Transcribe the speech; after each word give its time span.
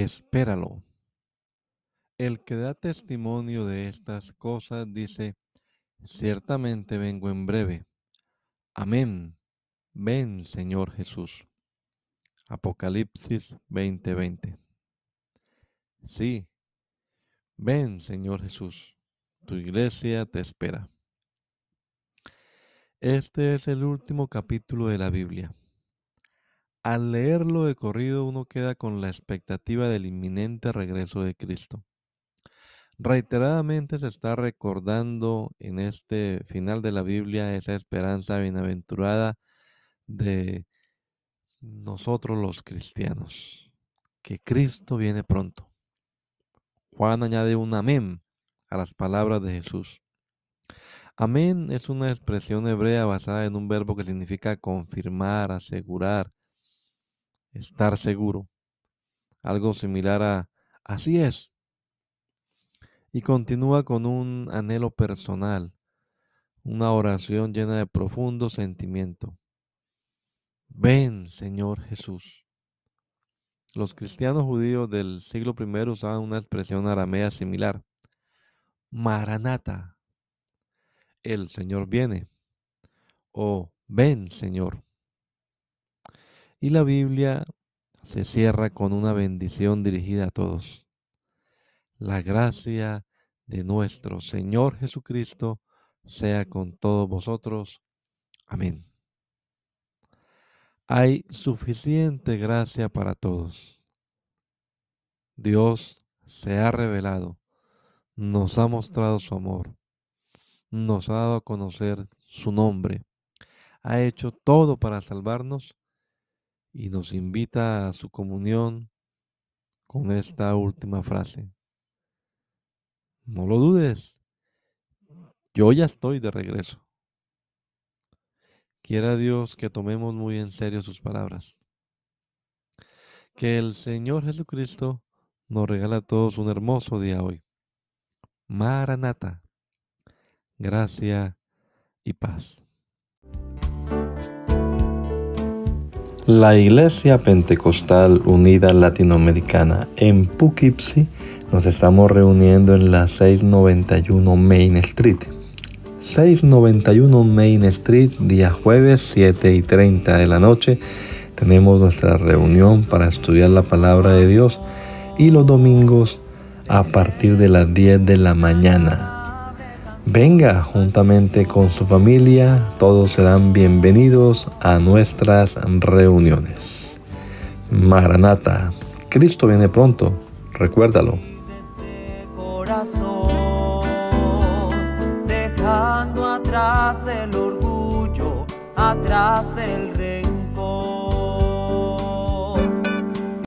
Espéralo. 0.00 0.82
El 2.16 2.42
que 2.44 2.56
da 2.56 2.72
testimonio 2.72 3.66
de 3.66 3.88
estas 3.88 4.32
cosas 4.32 4.86
dice, 4.92 5.36
ciertamente 6.02 6.96
vengo 6.96 7.28
en 7.28 7.44
breve. 7.44 7.84
Amén. 8.74 9.36
Ven, 9.92 10.44
Señor 10.46 10.92
Jesús. 10.92 11.46
Apocalipsis 12.48 13.56
20:20. 13.68 14.58
Sí, 16.04 16.48
ven, 17.58 18.00
Señor 18.00 18.42
Jesús. 18.42 18.96
Tu 19.46 19.56
iglesia 19.56 20.24
te 20.24 20.40
espera. 20.40 20.88
Este 23.00 23.54
es 23.54 23.68
el 23.68 23.84
último 23.84 24.28
capítulo 24.28 24.88
de 24.88 24.96
la 24.96 25.10
Biblia. 25.10 25.54
Al 26.82 27.12
leerlo 27.12 27.64
de 27.64 27.76
corrido 27.76 28.24
uno 28.24 28.44
queda 28.44 28.74
con 28.74 29.00
la 29.00 29.06
expectativa 29.06 29.88
del 29.88 30.04
inminente 30.04 30.72
regreso 30.72 31.22
de 31.22 31.36
Cristo. 31.36 31.84
Reiteradamente 32.98 34.00
se 34.00 34.08
está 34.08 34.34
recordando 34.34 35.52
en 35.60 35.78
este 35.78 36.40
final 36.46 36.82
de 36.82 36.90
la 36.90 37.02
Biblia 37.02 37.54
esa 37.54 37.76
esperanza 37.76 38.38
bienaventurada 38.38 39.38
de 40.08 40.66
nosotros 41.60 42.36
los 42.36 42.62
cristianos, 42.62 43.72
que 44.20 44.40
Cristo 44.40 44.96
viene 44.96 45.22
pronto. 45.22 45.70
Juan 46.90 47.22
añade 47.22 47.54
un 47.54 47.74
amén 47.74 48.22
a 48.68 48.76
las 48.76 48.92
palabras 48.92 49.40
de 49.42 49.52
Jesús. 49.52 50.02
Amén 51.16 51.70
es 51.70 51.88
una 51.88 52.10
expresión 52.10 52.66
hebrea 52.66 53.04
basada 53.04 53.46
en 53.46 53.54
un 53.54 53.68
verbo 53.68 53.94
que 53.94 54.04
significa 54.04 54.56
confirmar, 54.56 55.52
asegurar, 55.52 56.32
estar 57.52 57.98
seguro. 57.98 58.48
Algo 59.42 59.74
similar 59.74 60.22
a 60.22 60.50
así 60.84 61.20
es. 61.20 61.52
Y 63.12 63.20
continúa 63.22 63.84
con 63.84 64.06
un 64.06 64.48
anhelo 64.50 64.90
personal, 64.90 65.74
una 66.62 66.92
oración 66.92 67.52
llena 67.52 67.76
de 67.76 67.86
profundo 67.86 68.48
sentimiento. 68.48 69.36
Ven, 70.68 71.26
Señor 71.26 71.82
Jesús. 71.82 72.46
Los 73.74 73.94
cristianos 73.94 74.44
judíos 74.44 74.88
del 74.88 75.20
siglo 75.20 75.54
I 75.58 75.88
usaban 75.88 76.20
una 76.20 76.38
expresión 76.38 76.86
aramea 76.86 77.30
similar. 77.30 77.82
Maranata. 78.90 79.96
El 81.22 81.48
Señor 81.48 81.86
viene. 81.86 82.28
O 83.32 83.72
ven, 83.86 84.30
Señor. 84.30 84.84
Y 86.62 86.70
la 86.70 86.84
Biblia 86.84 87.44
se 88.04 88.22
cierra 88.22 88.70
con 88.70 88.92
una 88.92 89.12
bendición 89.12 89.82
dirigida 89.82 90.26
a 90.26 90.30
todos. 90.30 90.86
La 91.98 92.22
gracia 92.22 93.04
de 93.46 93.64
nuestro 93.64 94.20
Señor 94.20 94.76
Jesucristo 94.76 95.60
sea 96.04 96.48
con 96.48 96.76
todos 96.76 97.08
vosotros. 97.08 97.82
Amén. 98.46 98.86
Hay 100.86 101.24
suficiente 101.30 102.36
gracia 102.36 102.88
para 102.88 103.16
todos. 103.16 103.80
Dios 105.34 106.04
se 106.26 106.58
ha 106.58 106.70
revelado, 106.70 107.40
nos 108.14 108.56
ha 108.58 108.68
mostrado 108.68 109.18
su 109.18 109.34
amor, 109.34 109.74
nos 110.70 111.08
ha 111.08 111.14
dado 111.14 111.34
a 111.34 111.40
conocer 111.40 112.06
su 112.20 112.52
nombre, 112.52 113.02
ha 113.82 114.00
hecho 114.00 114.30
todo 114.30 114.76
para 114.76 115.00
salvarnos 115.00 115.76
y 116.72 116.88
nos 116.88 117.12
invita 117.12 117.88
a 117.88 117.92
su 117.92 118.10
comunión 118.10 118.90
con 119.86 120.10
esta 120.10 120.54
última 120.56 121.02
frase. 121.02 121.52
No 123.24 123.46
lo 123.46 123.58
dudes, 123.58 124.16
yo 125.54 125.72
ya 125.72 125.84
estoy 125.84 126.18
de 126.18 126.30
regreso. 126.30 126.84
Quiera 128.82 129.16
Dios 129.16 129.54
que 129.54 129.70
tomemos 129.70 130.14
muy 130.14 130.38
en 130.38 130.50
serio 130.50 130.82
sus 130.82 131.00
palabras. 131.00 131.56
Que 133.34 133.58
el 133.58 133.74
Señor 133.74 134.24
Jesucristo 134.24 135.02
nos 135.48 135.68
regala 135.68 135.98
a 135.98 136.00
todos 136.00 136.38
un 136.38 136.48
hermoso 136.48 136.98
día 136.98 137.22
hoy. 137.22 137.44
Maranata, 138.48 139.42
gracia 140.58 141.38
y 142.02 142.14
paz. 142.14 142.61
La 146.40 146.56
Iglesia 146.56 147.18
Pentecostal 147.18 148.22
Unida 148.24 148.72
Latinoamericana 148.72 149.86
en 149.96 150.24
Poughkeepsie 150.24 151.06
nos 151.52 151.66
estamos 151.66 152.10
reuniendo 152.10 152.74
en 152.74 152.90
la 152.90 153.06
691 153.06 154.36
Main 154.36 154.78
Street. 154.78 155.18
691 156.00 157.22
Main 157.22 157.64
Street, 157.64 158.12
día 158.18 158.50
jueves 158.50 159.10
7 159.12 159.54
y 159.54 159.60
30 159.60 160.16
de 160.16 160.26
la 160.26 160.38
noche. 160.38 160.78
Tenemos 161.34 161.78
nuestra 161.78 162.16
reunión 162.16 162.84
para 162.84 163.08
estudiar 163.08 163.50
la 163.50 163.62
palabra 163.62 164.14
de 164.14 164.26
Dios 164.26 164.58
y 165.18 165.32
los 165.32 165.44
domingos 165.44 166.18
a 166.66 166.84
partir 166.84 167.36
de 167.36 167.50
las 167.50 167.74
10 167.74 168.06
de 168.06 168.16
la 168.16 168.32
mañana. 168.32 169.21
Venga 170.04 170.62
juntamente 170.62 171.46
con 171.46 171.70
su 171.70 171.86
familia, 171.86 172.74
todos 172.78 173.12
serán 173.12 173.52
bienvenidos 173.52 174.48
a 174.60 174.80
nuestras 174.80 175.54
reuniones. 175.64 176.98
Maranata, 177.70 178.72
Cristo 179.08 179.46
viene 179.46 179.68
pronto, 179.68 180.12
recuérdalo. 180.54 181.18
Dejando 185.26 186.26
atrás 186.26 186.96
el 187.06 187.36
orgullo, 187.36 188.44
atrás 188.74 189.44
el 189.56 189.92